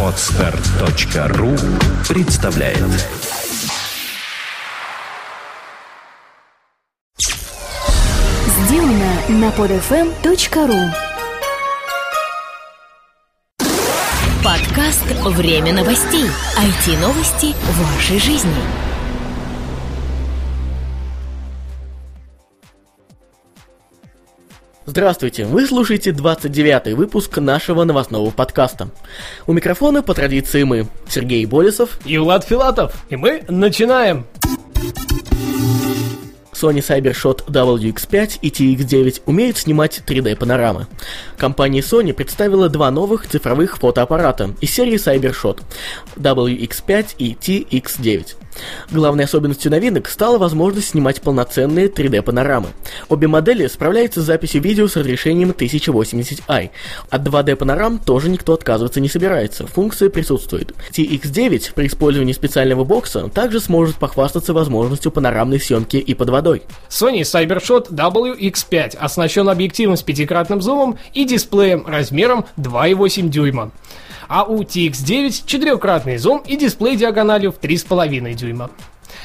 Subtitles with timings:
[0.00, 1.56] Отстар.ру
[2.08, 2.78] представляет
[8.46, 10.92] Сделано на podfm.ru
[14.44, 16.26] Подкаст «Время новостей».
[16.56, 18.93] IT-новости вашей жизни.
[24.86, 28.90] Здравствуйте, вы слушаете 29-й выпуск нашего новостного подкаста.
[29.46, 33.06] У микрофона по традиции мы, Сергей Болесов и Влад Филатов.
[33.08, 34.26] И мы начинаем.
[36.54, 40.86] Sony CyberShot WX5 и TX9 умеют снимать 3D-панорамы.
[41.36, 45.60] Компания Sony представила два новых цифровых фотоаппарата из серии CyberShot
[46.16, 48.36] WX5 и TX9.
[48.90, 52.68] Главной особенностью новинок стала возможность снимать полноценные 3D-панорамы.
[53.08, 56.70] Обе модели справляются с записью видео с разрешением 1080i.
[57.10, 60.72] От 2D-панорам тоже никто отказываться не собирается, функция присутствует.
[60.92, 66.43] TX9 при использовании специального бокса также сможет похвастаться возможностью панорамной съемки и под водой.
[66.88, 73.72] Sony CyberShot WX5 оснащен объективом с пятикратным зумом и дисплеем размером 2,8 дюйма
[74.28, 78.70] а у TX9 четырехкратный зум и дисплей диагональю в 3,5 дюйма.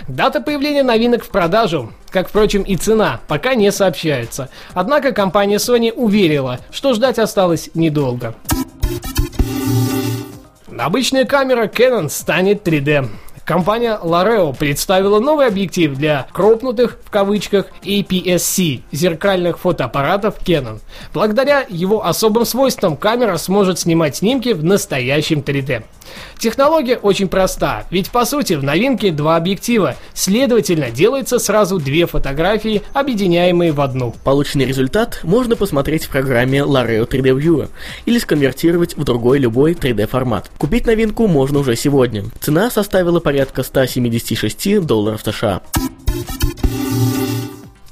[0.07, 4.49] Дата появления новинок в продажу, как, впрочем, и цена, пока не сообщается.
[4.73, 8.35] Однако компания Sony уверила, что ждать осталось недолго.
[10.77, 13.09] Обычная камера Canon станет 3D.
[13.49, 20.81] Компания Lareo представила новый объектив для кропнутых, в кавычках, APS-C зеркальных фотоаппаратов Canon.
[21.15, 25.83] Благодаря его особым свойствам камера сможет снимать снимки в настоящем 3D.
[26.37, 32.81] Технология очень проста, ведь по сути в новинке два объектива, следовательно делается сразу две фотографии,
[32.93, 34.15] объединяемые в одну.
[34.23, 37.69] Полученный результат можно посмотреть в программе Lareo 3D Viewer
[38.05, 40.49] или сконвертировать в другой любой 3D формат.
[40.57, 42.23] Купить новинку можно уже сегодня.
[42.39, 45.61] Цена составила порядка 176 долларов США.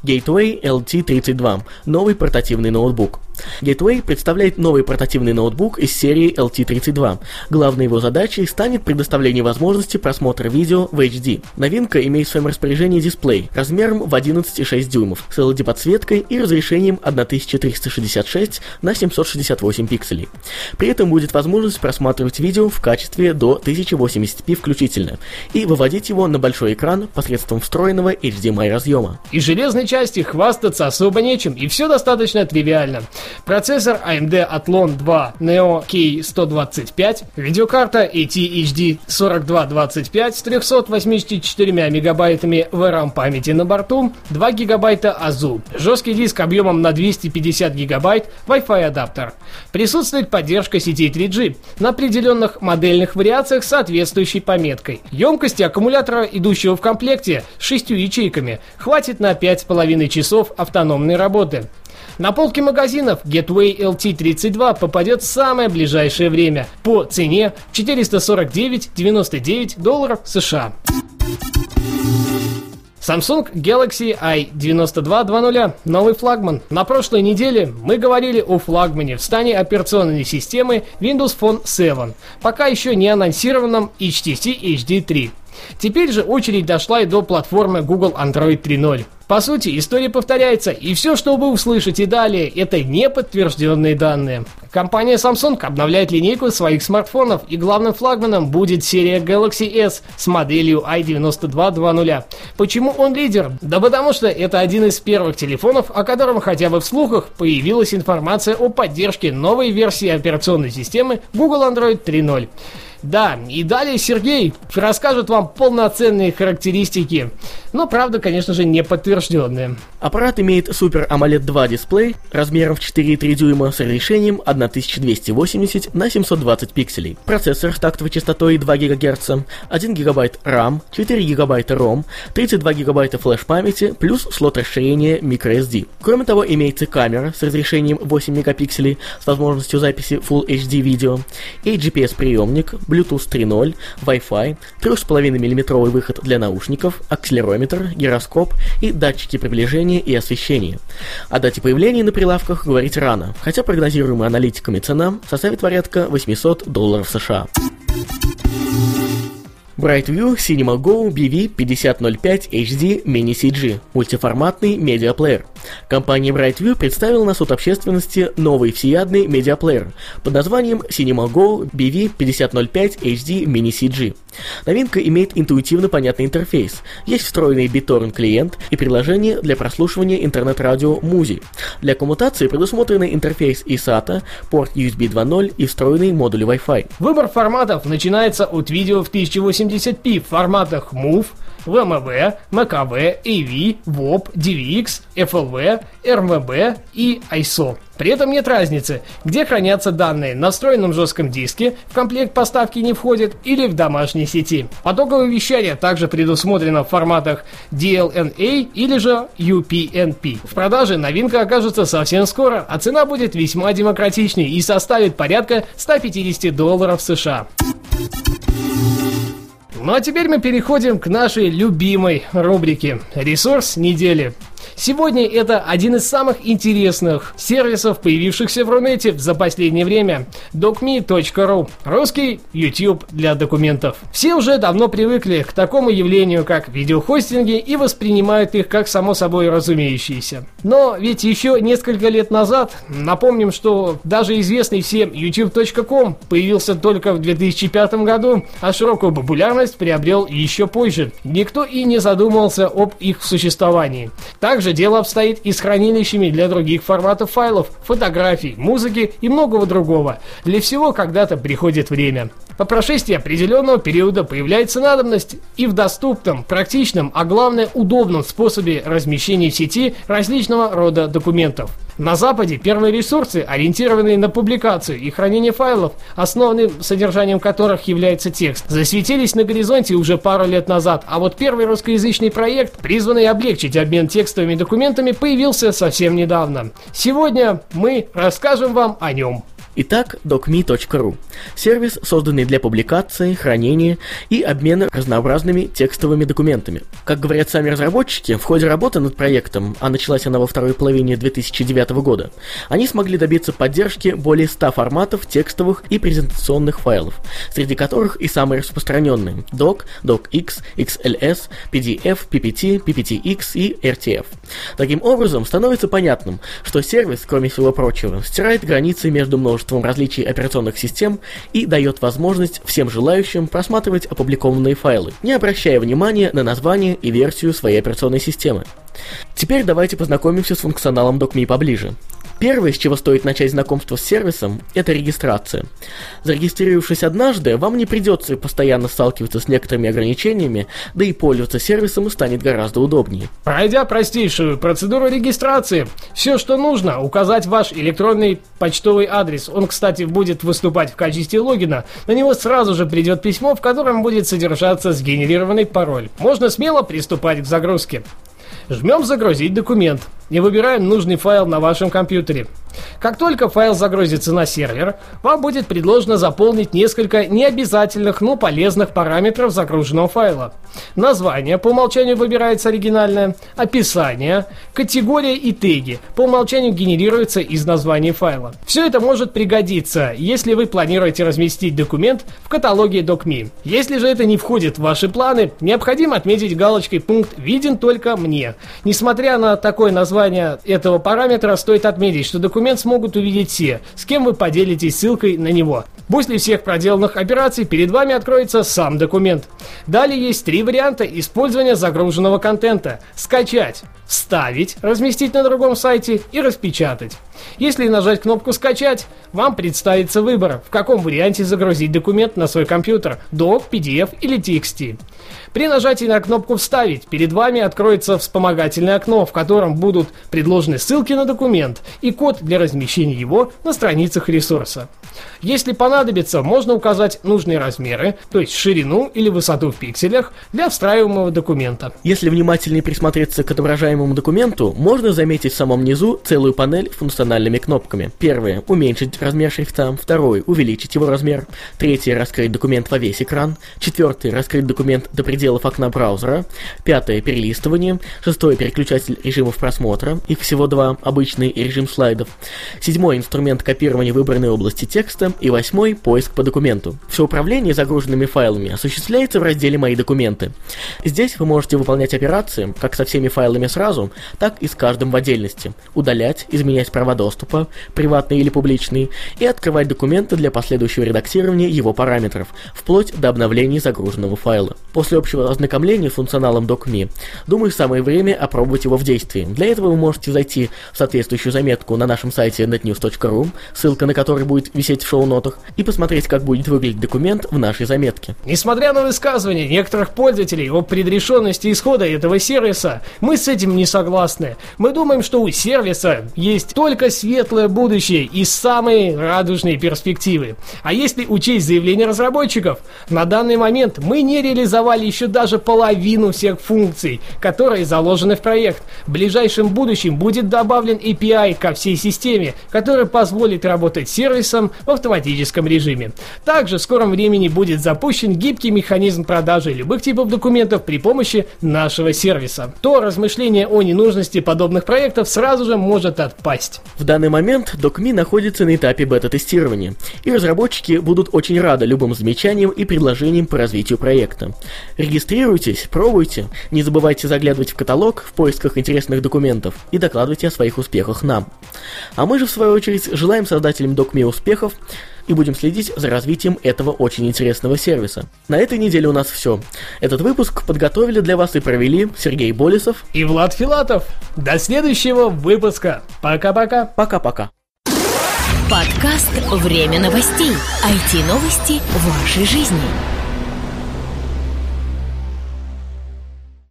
[0.03, 3.19] Gateway LT32– новый портативный ноутбук.
[3.61, 7.19] Gateway представляет новый портативный ноутбук из серии LT32.
[7.49, 11.43] Главной его задачей станет предоставление возможности просмотра видео в HD.
[11.55, 18.61] Новинка имеет в своем распоряжении дисплей размером в 11,6 дюймов с LED-подсветкой и разрешением 1366
[18.81, 20.29] на 768 пикселей.
[20.77, 25.19] При этом будет возможность просматривать видео в качестве до 1080p включительно
[25.53, 29.19] и выводить его на большой экран посредством встроенного HDMI разъема.
[29.31, 33.03] И железной части хвастаться особо нечем, и все достаточно тривиально.
[33.45, 43.65] Процессор AMD Athlon 2 Neo K125, видеокарта AT-HD 4225 с 384 мегабайтами VRAM памяти на
[43.65, 49.33] борту, 2 гигабайта AZU, жесткий диск объемом на 250 гигабайт, Wi-Fi адаптер.
[49.71, 55.01] Присутствует поддержка сетей 3G на определенных модельных вариациях с соответствующей пометкой.
[55.11, 61.69] Емкости аккумулятора, идущего в комплекте с 6 ячейками, хватит на 5,5 часов автономной работы.
[62.17, 70.73] На полке магазинов Getway LT32 попадет в самое ближайшее время по цене 449,99 долларов США.
[72.99, 76.61] Samsung Galaxy i9220– новый флагман.
[76.69, 82.65] На прошлой неделе мы говорили о флагмане в стане операционной системы Windows Phone 7, пока
[82.65, 85.31] еще не анонсированном HTC HD 3.
[85.79, 89.05] Теперь же очередь дошла и до платформы Google Android 3.0.
[89.27, 94.45] По сути, история повторяется, и все, что вы услышите далее, это неподтвержденные данные.
[94.71, 100.85] Компания Samsung обновляет линейку своих смартфонов, и главным флагманом будет серия Galaxy S с моделью
[100.87, 102.23] i9220.
[102.55, 103.51] Почему он лидер?
[103.59, 107.93] Да потому что это один из первых телефонов, о котором хотя бы в слухах появилась
[107.93, 112.47] информация о поддержке новой версии операционной системы Google Android 3.0.
[113.03, 117.29] Да, и далее Сергей расскажет вам полноценные характеристики,
[117.73, 119.75] но правда, конечно же, не подтвержденные.
[119.99, 126.71] Аппарат имеет Super AMOLED 2 дисплей размером в 4,3 дюйма с разрешением 1280 на 720
[126.71, 127.17] пикселей.
[127.25, 129.31] Процессор с тактовой частотой 2 ГГц,
[129.69, 132.03] 1 ГБ RAM, 4 ГБ ROM,
[132.33, 135.87] 32 ГБ флеш-памяти плюс слот расширения microSD.
[136.01, 141.19] Кроме того, имеется камера с разрешением 8 мегапикселей с возможностью записи Full HD видео
[141.63, 149.99] и GPS-приемник, Bluetooth 3.0, Wi-Fi, 3,5 мм выход для наушников, акселерометр, гироскоп и датчики приближения
[149.99, 150.79] и освещения.
[151.29, 157.09] О дате появления на прилавках говорить рано, хотя прогнозируемая аналитиками цена составит порядка 800 долларов
[157.09, 157.47] США.
[159.77, 165.45] BrightView Cinema Go BV5005 HD Mini CG– мультиформатный медиаплеер.
[165.87, 169.91] Компания BrightView представила на суд общественности новый всеядный медиаплеер
[170.23, 174.15] под названием Cinema Go BV5005 HD Mini CG.
[174.65, 176.81] Новинка имеет интуитивно понятный интерфейс.
[177.05, 181.43] Есть встроенный BitTorrent клиент и приложение для прослушивания интернет-радио Muzi.
[181.81, 186.87] Для коммутации предусмотрены интерфейс eSATA, порт USB 2.0 и встроенный модуль Wi-Fi.
[186.99, 189.09] Выбор форматов начинается от видео в
[189.67, 191.25] 1080p в форматах MOV,
[191.67, 197.77] VMV, MKV, AV, WOP, DVX, FLV, RMB и ISO.
[197.97, 202.93] При этом нет разницы, где хранятся данные, на встроенном жестком диске, в комплект поставки не
[202.93, 204.67] входит или в домашней сети.
[204.83, 210.39] Потоковое вещание также предусмотрено в форматах DLNA или же UPnP.
[210.43, 216.55] В продаже новинка окажется совсем скоро, а цена будет весьма демократичной и составит порядка 150
[216.55, 217.47] долларов США.
[219.87, 224.33] Ну а теперь мы переходим к нашей любимой рубрике «Ресурс недели».
[224.79, 230.27] Сегодня это один из самых интересных сервисов, появившихся в Рунете за последнее время.
[230.53, 233.97] docme.ru Русский YouTube для документов.
[234.11, 239.49] Все уже давно привыкли к такому явлению, как видеохостинги, и воспринимают их как само собой
[239.49, 240.45] разумеющиеся.
[240.61, 247.19] Но ведь еще несколько лет назад, напомним, что даже известный всем youtube.com появился только в
[247.19, 251.13] 2005 году, а широкую популярность приобрел еще позже.
[251.23, 254.11] Никто и не задумывался об их существовании.
[254.39, 259.65] Также же дело обстоит и с хранилищами для других форматов файлов, фотографий, музыки и многого
[259.65, 260.19] другого.
[260.43, 262.29] Для всего когда-то приходит время.
[262.57, 269.51] По прошествии определенного периода появляется надобность и в доступном, практичном, а главное удобном способе размещения
[269.51, 271.71] в сети различного рода документов.
[271.97, 278.69] На Западе первые ресурсы, ориентированные на публикацию и хранение файлов, основным содержанием которых является текст,
[278.69, 284.07] засветились на горизонте уже пару лет назад, а вот первый русскоязычный проект, призванный облегчить обмен
[284.07, 286.71] текстовыми документами, появился совсем недавно.
[286.93, 289.43] Сегодня мы расскажем вам о нем.
[289.79, 291.17] Итак, docme.ru–
[291.55, 293.99] сервис, созданный для публикации, хранения
[294.31, 296.81] и обмена разнообразными текстовыми документами.
[297.05, 301.15] Как говорят сами разработчики, в ходе работы над проектом, а началась она во второй половине
[301.15, 302.31] 2009 года,
[302.69, 307.13] они смогли добиться поддержки более 100 форматов текстовых и презентационных файлов,
[307.53, 314.25] среди которых и самые распространенные– doc, docx, xls, pdf, ppt, pptx и rtf.
[314.75, 320.23] Таким образом, становится понятным, что сервис, кроме всего прочего, стирает границы между множеством множеством различий
[320.23, 321.19] операционных систем
[321.53, 327.53] и дает возможность всем желающим просматривать опубликованные файлы, не обращая внимания на название и версию
[327.53, 328.63] своей операционной системы.
[329.35, 331.93] Теперь давайте познакомимся с функционалом DocMe поближе.
[332.39, 335.65] Первое, с чего стоит начать знакомство с сервисом, это регистрация.
[336.23, 342.43] Зарегистрировавшись однажды, вам не придется постоянно сталкиваться с некоторыми ограничениями, да и пользоваться сервисом станет
[342.43, 343.29] гораздо удобнее.
[343.43, 349.49] Пройдя простейшую процедуру регистрации, все, что нужно, указать ваш электронный почтовый адрес.
[349.49, 351.85] Он, кстати, будет выступать в качестве логина.
[352.05, 356.09] На него сразу же придет письмо, в котором будет содержаться сгенерированный пароль.
[356.19, 358.03] Можно смело приступать к загрузке.
[358.69, 362.47] Жмем «Загрузить документ» и выбираем нужный файл на вашем компьютере.
[362.99, 369.51] Как только файл загрузится на сервер, вам будет предложено заполнить несколько необязательных, но полезных параметров
[369.51, 370.53] загруженного файла.
[370.95, 378.53] Название по умолчанию выбирается оригинальное, описание, категория и теги по умолчанию генерируются из названия файла.
[378.65, 383.49] Все это может пригодиться, если вы планируете разместить документ в каталоге DocMe.
[383.63, 388.55] Если же это не входит в ваши планы, необходимо отметить галочкой пункт «Виден только мне».
[388.83, 394.03] Несмотря на такое название этого параметра, стоит отметить, что документ документ смогут увидеть все, с
[394.03, 395.85] кем вы поделитесь ссылкой на него.
[396.09, 399.47] После всех проделанных операций перед вами откроется сам документ.
[399.87, 402.99] Далее есть три варианта использования загруженного контента.
[403.15, 407.17] Скачать, вставить, разместить на другом сайте и распечатать.
[407.57, 413.19] Если нажать кнопку «Скачать», вам представится выбор, в каком варианте загрузить документ на свой компьютер–
[413.31, 414.99] DOC, PDF или TXT.
[415.53, 421.13] При нажатии на кнопку «Вставить» перед вами откроется вспомогательное окно, в котором будут предложены ссылки
[421.13, 424.89] на документ и код для размещения его на страницах ресурса.
[425.41, 431.31] Если понадобится, можно указать нужные размеры, то есть ширину или высоту в пикселях для встраиваемого
[431.31, 431.93] документа.
[432.03, 438.11] Если внимательнее присмотреться к отображаемому документу, можно заметить в самом низу целую панель функциональными кнопками.
[438.19, 439.95] Первое– уменьшить размер шрифта.
[439.99, 441.47] Второе– увеличить его размер.
[441.77, 443.57] Третье– раскрыть документ во весь экран.
[443.79, 446.45] Четвертое– раскрыть документ до пределов окна браузера.
[446.85, 447.99] Пятое– перелистывание.
[448.23, 450.19] Шестое– переключатель режимов просмотра.
[450.27, 452.29] Их всего два– обычный и режим слайдов.
[452.79, 455.33] Седьмой– инструмент копирования выбранной области текста.
[455.41, 456.97] И восьмой поиск по документу.
[457.09, 460.51] Все управление загруженными файлами осуществляется в разделе «Мои документы».
[461.03, 465.15] Здесь вы можете выполнять операции как со всеми файлами сразу, так и с каждым в
[465.15, 469.09] отдельности, удалять, изменять права доступа, приватные или публичные,
[469.39, 474.75] и открывать документы для последующего редактирования его параметров, вплоть до обновления загруженного файла.
[474.93, 477.09] После общего ознакомления с функционалом DocMe,
[477.47, 479.45] думаю, самое время опробовать его в действии.
[479.45, 484.45] Для этого вы можете зайти в соответствующую заметку на нашем сайте netnews.ru, ссылка на который
[484.45, 488.35] будет висеть в шоу-нотах, и посмотреть, как будет выглядеть документ в нашей заметке.
[488.45, 494.55] Несмотря на высказывания некоторых пользователей о предрешенности исхода этого сервиса, мы с этим не согласны.
[494.77, 500.55] Мы думаем, что у сервиса есть только светлое будущее и самые радужные перспективы.
[500.83, 506.59] А если учесть заявления разработчиков, на данный момент мы не реализовали еще даже половину всех
[506.59, 508.83] функций, которые заложены в проект.
[509.05, 515.67] В ближайшем будущем будет добавлен API ко всей системе, который позволит работать сервисом в автоматическом
[515.67, 516.11] режиме.
[516.45, 522.13] Также в скором времени будет запущен гибкий механизм продажи любых типов документов при помощи нашего
[522.13, 522.73] сервиса.
[522.81, 526.81] То размышление о ненужности подобных проектов сразу же может отпасть.
[526.97, 532.71] В данный момент DocMe находится на этапе бета-тестирования, и разработчики будут очень рады любым замечаниям
[532.71, 534.53] и предложениям по развитию проекта.
[534.97, 540.77] Регистрируйтесь, пробуйте, не забывайте заглядывать в каталог в поисках интересных документов и докладывайте о своих
[540.77, 541.47] успехах нам.
[542.15, 544.73] А мы же, в свою очередь, желаем создателям DocMe успехов
[545.27, 548.25] и будем следить за развитием этого очень интересного сервиса.
[548.47, 549.59] На этой неделе у нас все.
[549.99, 554.05] Этот выпуск подготовили для вас и провели Сергей Болесов и Влад Филатов.
[554.35, 556.03] До следующего выпуска.
[556.21, 556.85] Пока-пока.
[556.85, 557.51] Пока-пока.
[558.69, 560.51] Подкаст «Время новостей».
[560.83, 563.16] IT-новости вашей жизни.